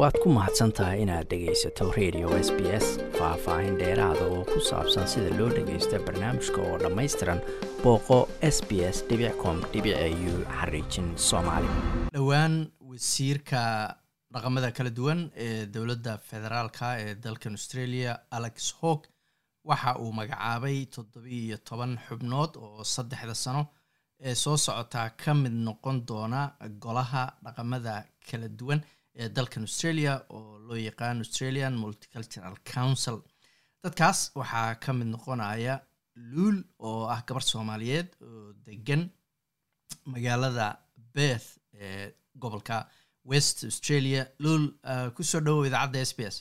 waad 0.00 0.16
ku 0.22 0.28
mahadsan 0.36 0.70
tahay 0.76 1.02
inaad 1.04 1.26
dhegaysato 1.30 1.84
radio 1.98 2.26
s 2.46 2.48
b 2.56 2.60
s 2.84 2.86
faah-faahin 3.18 3.74
dheeraada 3.80 4.24
oo 4.34 4.42
ku 4.52 4.58
saabsan 4.70 5.06
sida 5.12 5.30
loo 5.38 5.48
dhagaysto 5.56 5.96
barnaamijka 6.06 6.60
oo 6.68 6.76
dhammaystiran 6.82 7.40
booqo 7.82 8.18
s 8.54 8.56
b 8.68 8.70
s 8.94 8.98
com 9.42 9.56
u 10.30 10.32
xariijin 10.58 11.08
soomaali. 11.28 11.68
Dhowaan 12.14 12.54
wasiirka 12.90 13.60
dhaqamada 14.34 14.68
kala 14.76 14.90
duwan 14.98 15.20
ee 15.46 15.66
dowladda 15.74 16.12
federaalka 16.30 16.86
ee 17.04 17.14
dalkan 17.24 17.52
australia 17.58 18.12
alex 18.36 18.56
hawk 18.80 19.02
waxa 19.70 19.90
uu 20.02 20.12
magacaabay 20.18 20.78
toddobiiyo 20.94 21.56
toban 21.68 21.92
xubnood 22.06 22.52
oo 22.64 22.84
saddexda 22.94 23.34
sano 23.44 23.62
ee 24.28 24.34
soo 24.42 24.56
socotaa 24.56 25.08
ka 25.22 25.34
mid 25.42 25.52
noqon 25.66 25.98
doona 26.08 26.40
golaha 26.84 27.24
dhaqamada 27.44 27.94
kala 28.30 28.48
duwan 28.58 28.80
ee 29.18 29.28
dalkan 29.36 29.62
australia 29.68 30.12
oo 30.36 30.58
loo 30.66 30.76
yaqaan 30.88 31.18
australian 31.24 31.74
multicultural 31.82 32.56
council. 32.74 33.18
Dadkaas 33.84 34.18
waxaa 34.40 34.74
ka 34.82 34.92
mid 34.92 35.06
noqonaya 35.14 35.74
luul 36.32 36.58
oo 36.78 37.02
ah 37.14 37.20
gabar 37.26 37.42
soomaaliyeed 37.42 38.08
oo 38.26 38.52
degan 38.66 39.02
magaalada 40.12 40.66
beth 41.14 41.48
ee 41.74 42.12
gobolka 42.42 42.76
west 43.30 43.64
australia. 43.64 44.22
Luul 44.42 44.64
ku 45.14 45.22
soo 45.22 45.40
dhowow 45.40 45.66
idaacadda 45.66 46.00
s 46.10 46.12
b 46.18 46.20
s. 46.34 46.36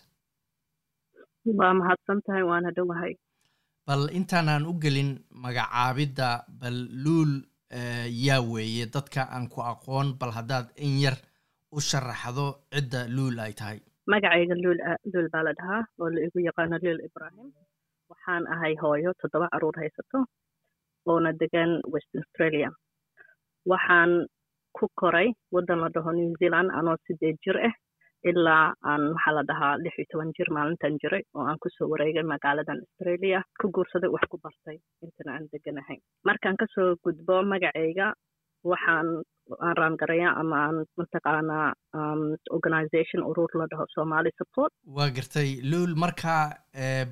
Waa 1.59 1.73
mahadsan 1.73 2.19
tahay? 2.25 2.43
Waana 2.51 2.71
dhowahay 2.77 3.13
bal 3.87 4.03
intaanaan 4.17 4.63
u 4.71 4.73
gelin 4.83 5.11
magacaabidda 5.43 6.27
bal 6.61 6.77
luul 7.03 7.31
yaa 8.25 8.41
weeye 8.51 8.85
dadka 8.95 9.21
aan 9.35 9.45
ku 9.53 9.59
aqoon 9.71 10.07
bal 10.19 10.31
haddaad 10.37 10.67
in 10.85 10.93
yar 11.03 11.17
u 11.77 11.79
sharaxdo 11.89 12.45
cidda 12.73 13.01
luul 13.15 13.37
ay 13.45 13.53
tahay. 13.59 13.79
Magacayga 14.11 14.55
luul 14.63 14.79
luul 15.13 15.27
baa 15.33 15.43
la 15.47 15.53
dhahaa 15.59 15.81
oo 16.01 16.09
la 16.15 16.19
igu 16.27 16.39
yaqaano 16.47 16.77
luul 16.83 17.01
ibrahim 17.07 17.47
waxaan 18.11 18.43
ahay 18.53 18.73
hooyo 18.81 19.11
toddoba 19.21 19.47
carruur 19.53 19.75
haysato 19.81 20.19
oona 21.09 21.31
degan 21.41 21.71
west 21.93 22.11
australia. 22.21 22.69
Waxaan 23.71 24.11
ku 24.77 24.85
koray 24.99 25.27
waddan 25.53 25.79
la 25.83 25.89
dhaho 25.95 26.11
new 26.17 26.31
zealand 26.41 26.69
anoo 26.79 26.97
sideed 27.05 27.37
jir 27.45 27.57
ah 27.69 27.75
ilaa 28.29 28.65
aan 28.89 29.01
maxaa 29.13 29.33
la 29.37 29.43
dhahaa 29.49 29.73
lix 29.83 29.93
iyo 29.97 30.05
toban 30.11 30.31
jir 30.37 30.49
maalintan 30.55 30.97
jiray 31.01 31.23
oo 31.35 31.43
aan 31.49 31.57
ku 31.61 31.67
soo 31.75 31.87
wareegay 31.91 32.23
magaaladan 32.33 32.79
australia 32.85 33.39
ku 33.61 33.65
guursaday 33.75 34.09
wax 34.15 34.23
ku 34.31 34.37
bartay 34.43 34.77
intana 35.05 35.31
aan 35.35 35.45
deganahay 35.53 35.97
markaan 36.27 36.57
ka 36.61 36.65
soo 36.75 36.89
gudbo 37.03 37.35
magacayga 37.51 38.07
waxaan 38.63 39.07
aan 39.65 39.75
raangaraya 39.81 40.29
ama 40.41 40.57
aan 40.65 40.77
mataqaanaa 40.97 41.73
organization 42.57 43.23
urur 43.29 43.49
la 43.59 43.65
dhaho 43.71 43.85
somali 43.95 44.31
support. 44.37 44.71
Waa 44.97 45.09
gartay 45.17 45.49
luul 45.71 45.93
markaa 46.03 46.43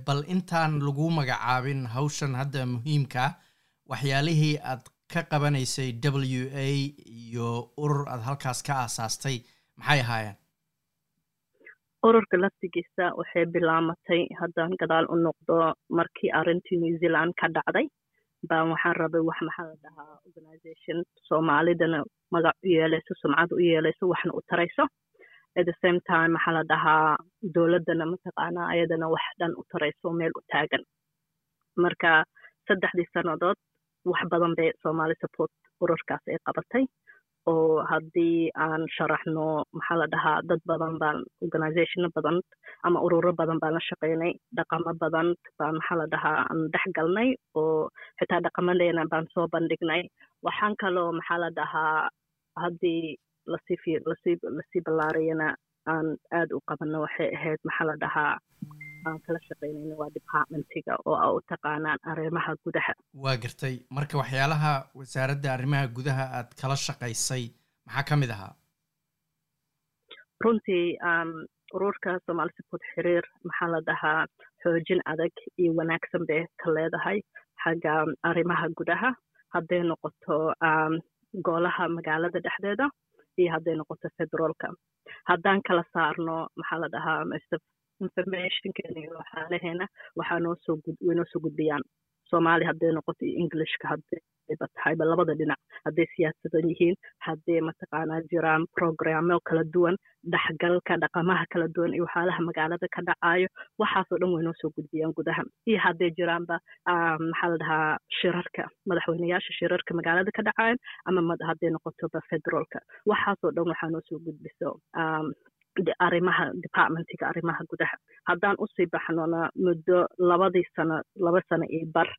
bal 0.07 0.21
intaan 0.35 0.79
lagu 0.87 1.09
magacaabin 1.19 1.85
hawshan 1.95 2.35
hadda 2.41 2.65
muhiimkaa 2.75 3.29
waxyaalihii 3.89 4.55
aad 4.71 4.83
ka 5.13 5.21
qabanaysay 5.31 5.89
w 6.15 6.43
a 6.65 6.67
iyo 7.25 7.49
urur 7.83 8.03
aad 8.13 8.21
halkaas 8.29 8.59
ka 8.67 8.73
aasaastay 8.83 9.37
maxay 9.77 9.99
ahaayeen? 10.05 10.35
Ururka 12.07 12.37
laftigiisa 12.43 13.05
waxay 13.19 13.45
bilaamatay 13.53 14.21
haddaan 14.39 14.73
gadaal 14.81 15.05
u 15.13 15.15
noqdo 15.27 15.55
markii 15.99 16.31
arrintii 16.39 16.77
new 16.83 16.95
zealand 17.03 17.33
ka 17.41 17.47
dhacday 17.55 17.87
baan 18.49 18.69
waxaan 18.73 18.95
rabay 19.01 19.21
wax 19.29 19.39
maxaa 19.47 19.65
la 19.71 19.75
dhahaa 19.83 20.13
organization 20.27 20.97
soomaalidana 21.27 21.99
magac 22.33 22.55
u 22.65 22.67
yeelayso 22.75 23.13
sumcad 23.21 23.49
u 23.57 23.59
yeelayso 23.69 24.03
waxna 24.13 24.31
u 24.39 24.41
tarayso. 24.49 24.83
At 25.59 25.65
the 25.69 25.75
same 25.83 25.99
time 26.11 26.31
maxaa 26.37 26.53
la 26.57 26.63
dhahaa 26.71 27.17
dowladdana 27.55 28.05
mataqaanaa 28.13 28.67
ayadana 28.73 29.07
wax 29.15 29.25
dhan 29.39 29.51
u 29.59 29.63
tarayso 29.71 30.07
meel 30.19 30.33
u 30.39 30.41
taagan. 30.51 30.83
Marka 31.83 32.11
saddexdii 32.67 33.07
sannadood 33.13 33.57
wax 34.11 34.21
badan 34.31 34.53
bay 34.57 34.69
somali 34.83 35.15
support 35.21 35.51
ururkaas 35.83 36.23
ay 36.31 36.37
qabatay 36.47 36.83
oo 37.51 37.83
haddii 37.91 38.49
aan 38.65 38.83
sharaxno 38.95 39.45
maxaa 39.77 39.97
la 40.01 40.07
dhahaa 40.13 40.41
dad 40.49 40.61
badan 40.69 40.93
baan 41.01 41.17
organizationo 41.45 42.07
badan 42.15 42.37
ama 42.87 42.99
ururo 43.05 43.31
badan 43.39 43.59
baan 43.61 43.73
la 43.77 43.81
shaqaynay 43.89 44.31
dhaqamo 44.57 44.91
badan 45.03 45.27
baan 45.59 45.75
maxaa 45.79 45.97
la 46.01 46.07
dhahaa 46.13 46.37
aan 46.49 46.59
dhex 46.73 46.85
oo 47.61 47.89
xitaa 48.19 48.41
dhaqamadeena 48.45 49.03
baan 49.11 49.25
soo 49.33 49.47
bandhignay. 49.53 50.01
Waxaan 50.45 50.75
kaloo 50.81 51.09
maxaa 51.19 51.39
la 51.43 51.49
dhahaa 51.59 52.09
haddii 52.63 53.15
la 53.51 53.57
sii 53.65 53.97
la 54.09 54.15
sii 54.23 54.35
la 54.57 54.63
sii 54.71 54.81
ballaariyana 54.85 55.47
aan 55.93 56.07
aad 56.39 56.49
u 56.57 56.59
qabanno 56.69 56.97
waxay 57.05 57.29
ahayd 57.37 57.59
maxaa 57.67 57.87
la 57.89 57.95
dhahaa 58.03 58.33
aan 59.07 59.19
kala 59.25 59.39
shaqaynayna 59.47 59.95
waa 60.01 60.09
departmentiga 60.17 60.93
oo 61.09 61.15
a 61.25 61.27
u 61.35 61.39
taqaanaan 61.51 61.99
arrimaha 62.11 62.51
gudaha. 62.65 62.93
Waa 63.23 63.35
gartay. 63.43 63.75
Marka 63.97 64.17
waxyaalaha 64.21 64.71
wasaaradda 64.99 65.53
arrimaha 65.57 65.87
gudaha 65.97 66.23
aad 66.39 66.49
kala 66.61 66.75
shaqaysay 66.87 67.43
maxaa 67.87 68.07
ka 68.09 68.15
mid 68.23 68.31
ahaa? 68.37 68.53
Runtii 70.43 70.97
ururka 71.75 72.11
somaali 72.25 72.51
support 72.57 72.83
xiriir 72.93 73.25
maxaa 73.47 73.69
la 73.73 73.79
dhahaa 73.89 74.21
xoojin 74.63 75.01
adag 75.13 75.35
iyo 75.61 75.71
wanaagsan 75.79 76.23
bay 76.29 76.41
ka 76.63 76.67
leedahay 76.77 77.17
xagga 77.63 77.93
arrimaha 78.29 78.67
gudaha. 78.79 79.09
Hadday 79.55 79.81
noqoto 79.89 80.37
golaha 81.47 81.83
magaalada 81.97 82.39
dhexdeeda 82.45 82.85
iyo 83.39 83.49
hadday 83.55 83.75
noqoto 83.79 84.07
federaalka 84.17 84.67
haddaan 85.29 85.59
kala 85.67 85.83
saarno 85.93 86.35
maxaa 86.59 86.79
la 86.83 86.87
dhahaa 86.95 87.21
informationkeena 88.05 88.99
iyo 89.03 89.13
waxaalaheena 89.21 89.85
waxaa 90.19 90.39
noo 90.45 90.55
soo 90.65 90.77
gud 90.85 90.97
way 91.07 91.15
noo 91.15 91.25
soo 91.33 91.39
gudbiyaan. 91.45 91.83
Soomaali 92.31 92.65
hadday 92.69 92.91
noqoto 92.95 93.23
iyo 93.25 93.39
englishka 93.43 93.95
tahayba 94.75 95.05
labada 95.05 95.33
dhinac 95.39 95.59
hadday 95.85 96.05
siyaasadan 96.15 96.67
yihiin 96.71 96.95
hadday 97.27 97.59
mataqaanaa 97.67 98.19
jiraan 98.31 98.63
programmo 98.77 99.37
kala 99.49 99.63
duwan 99.73 99.95
dhexgalka 100.33 100.97
dhaqamaha 101.03 101.45
kala 101.53 101.67
duwan 101.75 101.93
iyo 101.95 102.03
waxyaalaha 102.07 102.41
magaalada 102.49 102.87
ka 102.95 103.01
dhacayo 103.09 103.47
waxaasoo 103.81 104.19
dhan 104.21 104.33
way 104.35 104.43
noo 104.47 104.53
soo 104.61 104.71
gudbiyaan 104.77 105.13
gudaha. 105.17 105.43
Iyo 105.69 105.79
hadday 105.85 106.11
jiraanba 106.19 106.55
maxaa 107.31 107.49
la 107.53 107.57
dhahaa 107.63 107.97
shirarka 108.19 108.63
madaxweyneyaasha 108.89 109.51
shirarka 109.59 109.91
magaalada 109.99 110.31
ka 110.37 110.41
dhacayan 110.47 110.77
ama 111.07 111.35
hadday 111.49 111.69
noqotoba 111.75 112.19
federaalka 112.29 112.79
waxaasoo 113.11 113.51
dhan 113.55 113.67
waxaa 113.71 113.89
noo 113.95 114.03
soo 114.09 114.19
gudbiso 114.27 114.69
arrimaha 115.99 116.45
departmentiga 116.65 117.27
arrimaha 117.29 117.63
gudaha. 117.69 117.95
Haddaan 118.29 118.55
u 118.59 118.67
sii 118.75 118.85
baxnona 118.93 119.49
muddo 119.65 120.07
labadii 120.29 120.65
sano 120.75 121.01
laba 121.25 121.41
sano 121.49 121.65
iyo 121.69 121.85
bar 121.95 122.09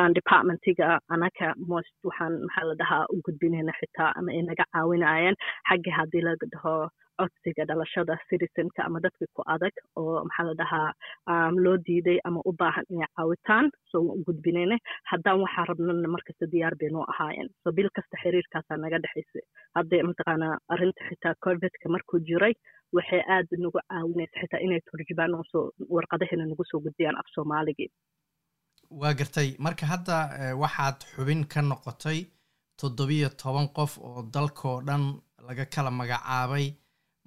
aan 0.00 0.12
departmentiga 0.18 0.88
anaka 1.14 1.46
most 1.72 1.94
waxaan 2.08 2.34
maxaa 2.46 2.68
la 2.70 2.74
dhahaa 2.80 3.04
u 3.14 3.16
gudbinayna 3.26 3.72
xitaa 3.80 4.10
ama 4.18 4.30
ay 4.36 4.42
naga 4.50 4.64
caawinayeen 4.74 5.36
xagga 5.70 5.90
haddii 5.98 6.24
laga 6.28 6.46
dhaho 6.54 6.74
codsiga 7.20 7.64
dhalashada 7.68 8.14
citizenka 8.28 8.80
ama 8.86 8.98
dadka 9.04 9.24
ku 9.36 9.42
adag 9.54 9.74
oo 10.00 10.16
maxaa 10.28 10.46
la 10.48 10.54
dhahaa 10.60 11.50
loo 11.64 11.76
diiday 11.86 12.18
ama 12.28 12.40
u 12.48 12.52
baahan 12.60 12.84
inay 12.94 13.08
caawitaan 13.16 13.66
so 13.90 13.96
u 14.16 14.20
gudbinayna. 14.26 14.76
Haddaan 15.10 15.40
waxaa 15.44 15.64
rabnana 15.70 16.08
markasta 16.14 16.46
diyaar 16.52 16.74
bay 16.80 16.90
ahaayeen. 17.12 17.48
So 17.62 17.72
bil 17.76 17.88
kasta 17.96 18.16
xiriirkaasaa 18.22 18.78
naga 18.84 18.98
dhexaysay 19.04 19.44
hadday 19.78 20.02
mataqaanaa 20.10 20.54
arrinta 20.74 21.08
xitaa 21.08 21.34
covidka 21.46 21.88
markuu 21.94 22.20
jiray 22.28 22.54
waxay 22.96 23.22
aad 23.36 23.48
nagu 23.64 23.78
caawinaysa 23.90 24.36
xitaa 24.42 24.60
inay 24.66 24.80
turjubaan 24.90 25.32
oosoo 25.40 25.64
warqadaheena 25.96 26.44
nagu 26.52 26.64
soo 26.70 26.80
gudbiyaan 26.86 27.16
af 27.22 27.28
soomaaligii 27.34 27.90
waa 29.00 29.12
gartay. 29.18 29.48
Marka 29.66 29.84
hadda 29.92 30.16
waxaad 30.62 30.98
xubin 31.14 31.42
ka 31.52 31.60
noqotay 31.70 32.18
toddobiyo 32.80 33.28
toban 33.42 33.68
qof 33.76 33.92
oo 34.08 34.22
dalkoo 34.34 34.76
dhan 34.88 35.04
laga 35.48 35.64
kala 35.74 35.90
magacaabay. 36.00 36.66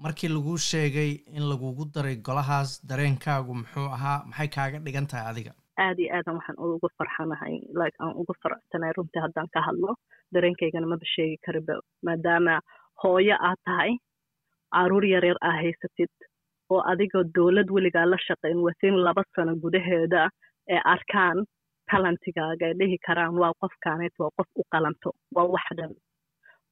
Markii 0.03 0.29
laguu 0.35 0.57
sheegay 0.69 1.11
in 1.37 1.43
lagugu 1.51 1.83
daray 1.95 2.15
golahaas 2.27 2.69
dareenkaagu 2.89 3.53
muxuu 3.61 3.87
ahaa 3.97 4.23
maxay 4.29 4.47
kaaga 4.55 4.77
dhigan 4.85 5.07
tahay 5.11 5.25
adiga? 5.31 5.51
Aad 5.85 5.97
iyo 5.99 6.09
aadan 6.15 6.35
waxaan 6.39 6.57
uga 6.63 6.87
farxanahay. 6.97 7.55
Like 7.79 7.95
aan 8.03 8.13
uga 8.21 8.33
faraxsanahay 8.43 8.93
runtii 8.97 9.21
haddaan 9.25 9.47
ka 9.53 9.59
hadlo. 9.67 9.91
Dareenkaygana 10.33 10.87
maba 10.91 11.05
sheegi 11.15 11.37
kariba 11.45 11.73
maadaama 12.05 12.55
hooyo 13.03 13.35
aad 13.49 13.59
tahay 13.67 13.91
carruur 14.75 15.05
yaryar 15.13 15.37
aa 15.47 15.55
haysatid 15.61 16.11
oo 16.71 16.81
adigoo 16.91 17.23
dowlad 17.35 17.69
weligaa 17.75 18.05
la 18.11 18.17
shaqayn 18.27 18.59
wasin 18.67 18.95
laba 19.05 19.23
sano 19.35 19.53
gudaheeda 19.63 20.21
ee 20.73 20.81
arkaan 20.93 21.37
talantigaaga 21.91 22.65
ay 22.69 22.73
dhihi 22.79 22.97
karaan 23.07 23.35
waa 23.41 23.53
qofkaaneet 23.61 24.15
waa 24.21 24.31
qof 24.37 24.49
u 24.59 24.63
qalanto 24.73 25.09
waa 25.35 25.47
wax 25.55 25.67
dhan. 25.79 25.93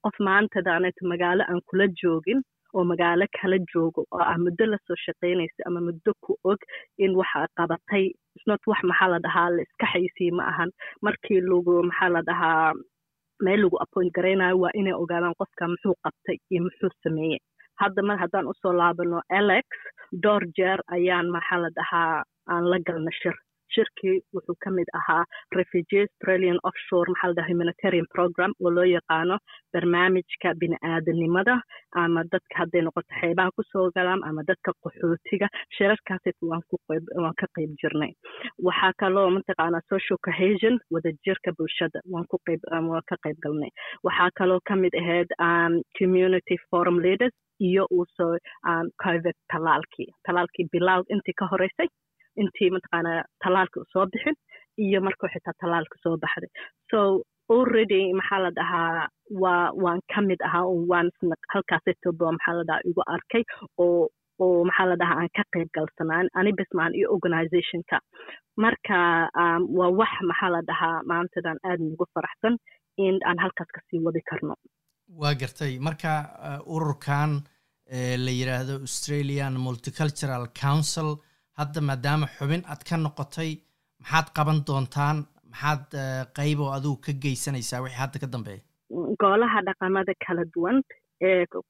Qof 0.04 0.16
maantadaaneet 0.28 0.98
magaalo 1.12 1.44
aan 1.50 1.62
kula 1.70 1.88
joogin 2.02 2.40
oo 2.76 2.84
magaalo 2.92 3.26
kala 3.38 3.58
joogo 3.74 4.02
oo 4.16 4.24
ah 4.32 4.38
muddo 4.46 4.66
la 4.72 4.78
soo 4.88 4.98
shaqaynaysa 5.06 5.62
ama 5.68 5.80
muddo 5.88 6.12
ku 6.26 6.32
og 6.52 6.60
in 7.04 7.12
waxa 7.20 7.48
qabatay 7.58 8.06
isnot 8.38 8.62
wax 8.72 8.82
maxaa 8.90 9.10
la 9.14 9.20
dhahaa 9.26 9.50
la 9.58 9.64
xaysiye 9.92 10.32
ma 10.38 10.44
ahan. 10.52 10.70
Markii 11.06 11.42
lagu 11.50 11.74
maxaa 11.90 12.10
la 12.16 12.22
dhahaa 12.30 12.74
meel 13.46 13.60
lagu 13.64 13.78
appoint 13.84 14.12
garaynayo 14.18 14.56
waa 14.64 14.74
inay 14.80 14.94
ogaadaan 15.04 15.36
qofka 15.40 15.64
muxuu 15.72 15.96
qabtay 16.04 16.38
iyo 16.52 16.62
muxuu 16.66 16.92
sameeyey 17.04 17.40
hadda 17.82 18.02
mar 18.08 18.18
haddaan 18.24 18.48
u 18.52 18.54
soo 18.62 18.74
laabano 18.82 19.20
alex 19.40 19.66
dhowr 20.24 20.44
jeer 20.58 20.80
ayaan 20.96 21.28
maxaa 21.36 21.60
la 21.64 21.70
dhahaa 21.78 22.24
aan 22.54 22.64
la 22.72 22.78
galna 22.88 23.12
shir 23.22 23.36
shirkii 23.78 24.16
wuxuu 24.36 24.58
ka 24.66 24.72
mid 24.80 24.90
ahaa 25.02 25.24
refugee 25.60 26.04
australian 26.08 26.60
offshore 26.72 27.10
maxaa 27.14 27.30
la 27.32 27.36
dhaha 27.40 27.50
humanitarian 27.54 28.08
program 28.16 28.52
oo 28.66 28.72
loo 28.78 28.88
yaqaano 28.96 29.38
barnaamijka 29.74 30.54
bini-aadanimada 30.62 31.56
ama 32.04 32.24
dadka 32.34 32.54
hadday 32.62 32.82
noqoto 32.88 33.14
xeebaha 33.22 33.52
ku 33.58 33.64
soo 33.72 33.86
galaan 33.98 34.22
ama 34.30 34.42
dadka 34.50 34.72
qaxootiga. 34.84 35.48
Shirarkaasayt 35.78 36.38
waan 36.50 37.34
ka 37.42 37.48
qayb 37.58 37.72
jirnay. 37.82 38.12
Waxaa 38.68 38.92
kaloo 39.02 39.28
mataqaanaa 39.38 39.84
social 39.94 40.18
cohesion 40.28 40.76
wadajirka 40.94 41.52
bulshada 41.58 42.00
waan 42.14 42.26
ku 42.32 42.38
qayb 42.48 42.62
waan 42.92 43.04
ka 43.10 43.16
qayb 43.26 43.38
galnay. 43.46 43.72
Waxaa 44.08 44.30
kaloo 44.40 44.60
ka 44.68 44.76
mid 44.84 44.94
ahayd 45.02 45.30
um, 45.48 45.74
community 46.00 46.58
forum 46.70 46.98
leaders 47.06 47.36
iyo 47.68 47.84
uusoo 47.98 48.34
um, 48.70 48.88
covid 49.04 49.36
talaalkii 49.54 50.10
talaalkii 50.28 50.66
bilaw 50.74 51.02
intii 51.14 51.34
ka 51.40 51.46
horeysay 51.52 51.88
intii 52.42 52.70
mataqaanaa 52.76 53.24
talaalka 53.44 53.78
soo 53.94 54.06
bixin 54.14 54.36
iyo 54.86 55.00
markuu 55.08 55.30
xitaa 55.34 55.56
talaalka 55.62 55.96
soo 56.04 56.16
baxday. 56.24 56.52
So 56.92 57.00
already 57.56 58.02
maxaa 58.20 58.40
la 58.46 58.52
dhahaa 58.60 59.08
waa 59.44 59.66
waan 59.84 60.00
ka 60.14 60.22
mid 60.30 60.40
ahaa 60.48 60.66
waan 60.92 61.10
halkaasitoba 61.54 62.32
maxaa 62.36 62.56
la 62.60 62.64
dhahaa 62.70 62.88
igu 62.90 63.02
arkay 63.16 63.44
oo 63.86 64.08
oo 64.46 64.60
maxaa 64.70 64.88
la 64.92 64.96
dhahaa 65.02 65.18
aan 65.22 65.32
ka 65.38 65.44
qayb 65.54 65.70
galsanaan 65.78 66.28
ani 66.40 66.52
bismaan 66.60 66.94
iyo 67.00 67.08
organizationka. 67.16 67.98
Marka 68.64 68.98
waa 69.80 69.92
wax 70.00 70.14
maxaa 70.30 70.50
la 70.56 70.62
dhahaa 70.70 70.98
maantadan 71.12 71.58
aad 71.70 71.80
nugu 71.90 72.06
faraxsan 72.14 72.56
in 73.06 73.16
aan 73.30 73.40
halkaas 73.44 73.70
ka 73.76 73.82
sii 73.90 74.00
wadi 74.06 74.22
karno. 74.30 74.54
Waa 75.22 75.34
gartay. 75.42 75.74
Marka 75.88 76.12
uh, 76.48 76.76
ururkan 76.76 77.32
la 78.26 78.32
yidhaahdo 78.40 78.74
australian 78.88 79.54
multicultural 79.68 80.46
council 80.64 81.10
hadda 81.60 81.82
maadaama 81.90 82.28
xubin 82.38 82.62
aad 82.72 82.82
ka 82.90 82.96
noqotay 83.06 83.52
maxaad 84.02 84.28
qaban 84.38 84.60
doontaan? 84.68 85.18
Maxaad 85.52 85.84
qayb 86.38 86.60
oo 86.66 86.72
adigu 86.78 86.98
ka 87.06 87.12
geysanaysaa 87.24 87.82
wixii 87.86 88.00
hadda 88.04 88.18
ka 88.24 88.28
dambeeya? 88.34 88.62
Golaha 89.22 89.60
dhaqamada 89.68 90.14
kala 90.26 90.44
duwan 90.56 90.78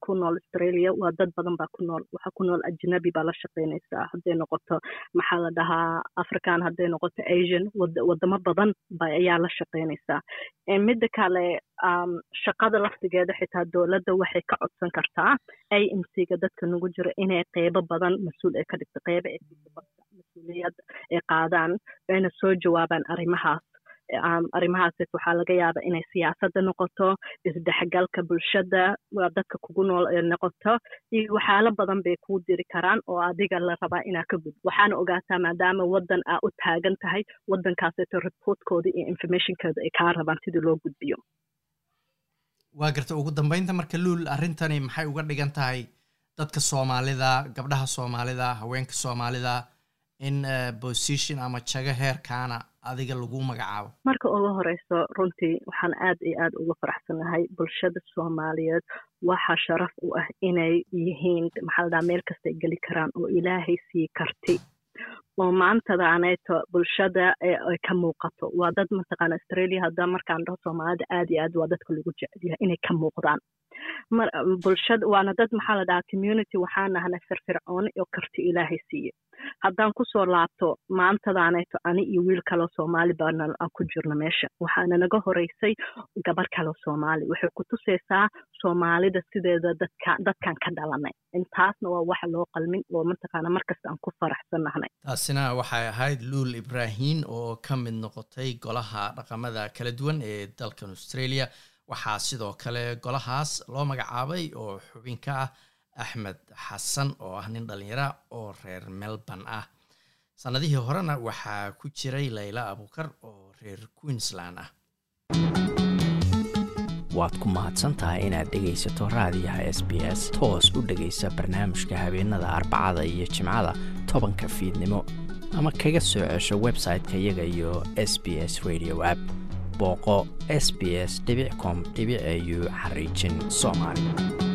ku 0.04 0.14
nool 0.14 0.36
australia. 0.40 0.90
Waa 0.92 1.12
dad 1.18 1.30
badan 1.36 1.56
baa 1.60 1.68
ku 1.76 1.84
nool. 1.88 2.02
Waxaa 2.12 2.34
ku 2.36 2.44
nool 2.44 2.60
ajnabi 2.70 3.10
baa 3.16 3.24
la 3.28 3.32
shaqaynaysaa 3.42 4.04
hadday 4.12 4.34
noqoto 4.42 4.76
maxaa 5.18 5.40
la 5.44 5.50
dhahaa 5.58 6.02
african 6.22 6.62
hadday 6.66 6.88
noqoto 6.94 7.22
asian 7.36 7.64
wadamo 8.08 8.38
badan 8.48 8.70
ba 9.00 9.06
ayaa 9.20 9.38
la 9.44 9.48
shaqaynaysaa 9.58 10.20
midda 10.86 11.08
kale 11.18 11.44
shaqada 12.44 12.78
laftigeeda 12.84 13.32
xitaa 13.40 13.64
dowladda 13.72 14.12
waxay 14.22 14.42
ka 14.50 14.56
codsan 14.62 14.90
kartaa 14.98 15.32
a 15.76 15.78
m 16.00 16.02
c 16.12 16.26
ga 16.30 16.36
dadka 16.44 16.66
nagu 16.72 16.88
jiro 16.96 17.10
inay 17.24 17.42
qeybo 17.56 17.80
badan 17.92 18.14
mas'uul 18.26 18.54
ay 18.60 18.64
ka 18.70 18.76
dhigto 18.80 19.00
qeybo 19.08 19.28
ay 19.32 19.38
mas'uuliyad 20.18 20.74
ay 21.14 21.20
qaadaan 21.32 21.72
ayna 22.14 22.30
soo 22.40 22.52
jawaabaan 22.64 23.04
arrimahaas 23.12 23.62
arrimahaas 24.58 24.94
waxaa 25.16 25.34
laga 25.40 25.54
yaabaa 25.62 25.84
inay 25.88 26.04
siyaasadda 26.12 26.60
noqoto 26.68 27.08
isdhexgalka 27.48 28.20
bulshada 28.28 28.82
dadka 29.36 29.56
kugu 29.64 29.82
nool 29.88 30.06
noqoto 30.32 30.72
iyo 31.16 31.34
waxyaalo 31.38 31.70
badan 31.80 32.00
bay 32.06 32.16
kuu 32.26 32.38
diri 32.48 32.64
karaan 32.74 33.00
oo 33.10 33.20
adiga 33.28 33.58
la 33.68 33.74
rabaa 33.82 34.02
inaa 34.10 34.26
ka 34.30 34.36
gud 34.44 34.56
waxaana 34.68 34.94
ogaataa 35.02 35.38
maadaama 35.46 35.84
waddan 35.94 36.22
aa 36.32 36.38
u 36.46 36.48
taagan 36.62 36.96
tahay 37.04 37.22
waddankaaseeto 37.50 38.16
reportkooda 38.28 38.88
iyo 38.96 39.06
informationkooda 39.14 39.80
ay 39.86 39.92
kaa 39.98 40.12
rabaan 40.18 40.38
sidii 40.44 40.64
loo 40.66 40.76
gudbiyo. 40.84 41.18
Waa 42.80 42.92
garta 42.96 43.16
ugu 43.20 43.30
dambeynta 43.38 43.72
marka 43.80 43.98
luul 44.04 44.22
arrintani 44.34 44.80
maxay 44.86 45.06
uga 45.12 45.22
dhigan 45.28 45.52
tahay 45.58 45.80
dadka 46.38 46.60
soomaalida 46.70 47.30
gabdhaha 47.56 47.86
soomaalida 47.96 48.46
haweenka 48.60 48.94
soomaalida 49.02 49.54
in 50.20 50.42
position 50.80 51.38
ama 51.38 51.60
jago 51.60 51.92
heerkaana 52.02 52.58
adiga 52.90 53.14
lagu 53.14 53.40
magacaabo. 53.50 53.88
Marka 54.08 54.26
ugu 54.36 54.50
horeyso 54.58 54.96
runtii 55.18 55.54
waxaan 55.68 55.94
aad 56.08 56.18
iyo 56.28 56.36
aad 56.44 56.54
uga 56.62 56.74
faraxsanahay 56.80 57.44
bulshada 57.56 58.00
soomaaliyeed. 58.14 58.82
Waxaa 59.22 59.56
sharaf 59.66 59.92
u 60.02 60.14
ah 60.20 60.26
inay 60.48 60.74
yihiin 60.92 61.46
maxaa 61.66 61.84
la 61.84 61.90
dhaha 61.92 62.06
meel 62.10 62.22
kastay 62.30 62.54
geli 62.62 62.78
karaan 62.88 63.10
oo 63.18 63.28
ilaahay 63.38 63.76
sii 63.92 64.08
karti. 64.18 64.56
Oo 65.40 65.52
maantadaaneeto 65.62 66.54
bulshada 66.72 67.34
ay 67.48 67.78
ka 67.86 67.94
muuqato. 67.94 68.50
Waa 68.58 68.70
dad 68.76 68.88
mataqaana 68.98 69.34
australia 69.38 69.82
hadda 69.86 70.06
markaan 70.14 70.44
dhaho 70.46 70.58
soomaalida 70.64 71.04
aad 71.16 71.28
iyo 71.30 71.42
aad 71.44 71.54
waa 71.60 71.68
dadka 71.72 71.94
lagu 71.94 72.10
jecelyahay 72.20 72.58
inay 72.64 72.80
ka 72.88 72.94
muuqdaan 73.02 73.40
bulshada 74.64 75.06
waana 75.12 75.32
dad 75.38 75.48
maxaa 75.58 75.76
la 75.80 75.84
dhahaa 75.88 76.08
community 76.10 76.56
waxaan 76.64 76.92
nahnay 76.96 77.20
firfircooni 77.28 77.90
oo 78.00 78.06
karti 78.16 78.40
ilaahay 78.50 78.78
siiye. 78.90 79.12
Haddaan 79.64 79.92
ku 79.98 80.02
soo 80.12 80.24
laabto 80.34 80.68
maantadaaneeto 80.98 81.78
ani 81.88 82.02
iyo 82.12 82.22
wiil 82.26 82.42
kaloo 82.50 82.68
soomaali 82.76 83.14
baana 83.20 83.44
aan 83.62 83.70
ku 83.76 83.84
jirno 83.92 84.14
meesha. 84.22 84.48
Waxaana 84.62 84.98
naga 85.02 85.18
horeysay 85.26 85.74
gabar 86.26 86.46
kaloo 86.56 86.74
soomaali. 86.84 87.24
Waxay 87.30 87.50
ku 87.54 87.62
tusaysaa 87.70 88.26
soomaalida 88.62 89.20
sideeda 89.32 89.70
dadka 89.82 90.10
dadkan 90.26 90.56
ka 90.64 90.70
dhalanay. 90.78 91.14
Intaasna 91.38 91.86
waa 91.94 92.02
waxa 92.10 92.26
loo 92.34 92.46
qalmin 92.54 92.82
oo 92.94 93.04
mataqaana 93.10 93.50
markasta 93.56 93.86
aan 93.90 93.98
ku 94.04 94.10
faraxsannahnay 94.20 94.90
taasina 95.06 95.42
waxay 95.60 95.86
ahayd 95.92 96.20
luul 96.30 96.52
ibraahin 96.62 97.18
oo 97.36 97.56
ka 97.66 97.76
mid 97.84 97.94
noqotay 98.04 98.50
golaha 98.64 99.02
dhaqamada 99.18 99.68
kala 99.76 99.90
duwan 99.98 100.18
ee 100.30 100.46
dalkan 100.58 100.90
australia 100.96 101.46
waxaa 101.90 102.18
sidoo 102.26 102.52
kale 102.62 102.84
golahaas 103.04 103.50
loo 103.72 103.84
magacaabay 103.90 104.44
oo 104.62 104.74
xubin 104.88 105.18
ka 105.24 105.32
ah 105.44 105.48
axmed 106.02 106.38
xasan 106.64 107.10
oo 107.24 107.34
ah 107.40 107.46
nin 107.52 107.66
dhallinyara 107.68 108.06
oo 108.38 108.48
reer 108.64 108.84
melbourne 109.00 109.44
ah. 109.58 109.64
Sannadihii 110.42 110.80
horena 110.86 111.14
waxaa 111.28 111.72
ku 111.78 111.86
jiray 111.98 112.28
layla 112.36 112.62
abukar 112.72 113.08
oo 113.28 113.52
reer 113.60 113.80
queensland 113.98 114.58
ah. 114.64 114.68
Waad 117.18 117.34
ku 117.42 117.48
mahadsantahay 117.50 118.20
inaad 118.28 118.48
dhegaysato 118.52 119.08
raadiyaha 119.16 119.62
s 119.78 119.80
b 119.88 119.90
s. 120.18 120.20
Toos 120.36 120.66
u 120.78 120.82
dhegaysa 120.88 121.30
barnaamijka 121.36 121.96
habeenada 121.98 122.48
arbacada 122.58 123.02
iyo 123.04 123.26
jimcada 123.34 123.72
tobanka 124.06 124.46
fiidnimo. 124.56 125.00
Ama 125.58 125.70
kaga 125.80 126.00
soo 126.00 126.22
cesho 126.30 126.54
website-ka 126.66 127.16
iyaga 127.18 127.42
iyo 127.54 127.72
s 127.96 128.12
b 128.22 128.26
s 128.52 128.54
radio 128.68 129.02
app 129.12 129.18
booqo 129.78 130.26
s 130.48 130.72
b 130.78 130.82
s 131.06 131.22
com 131.62 131.82
au 131.96 132.68
xariijin 132.82 133.50
soomaali 133.50 134.47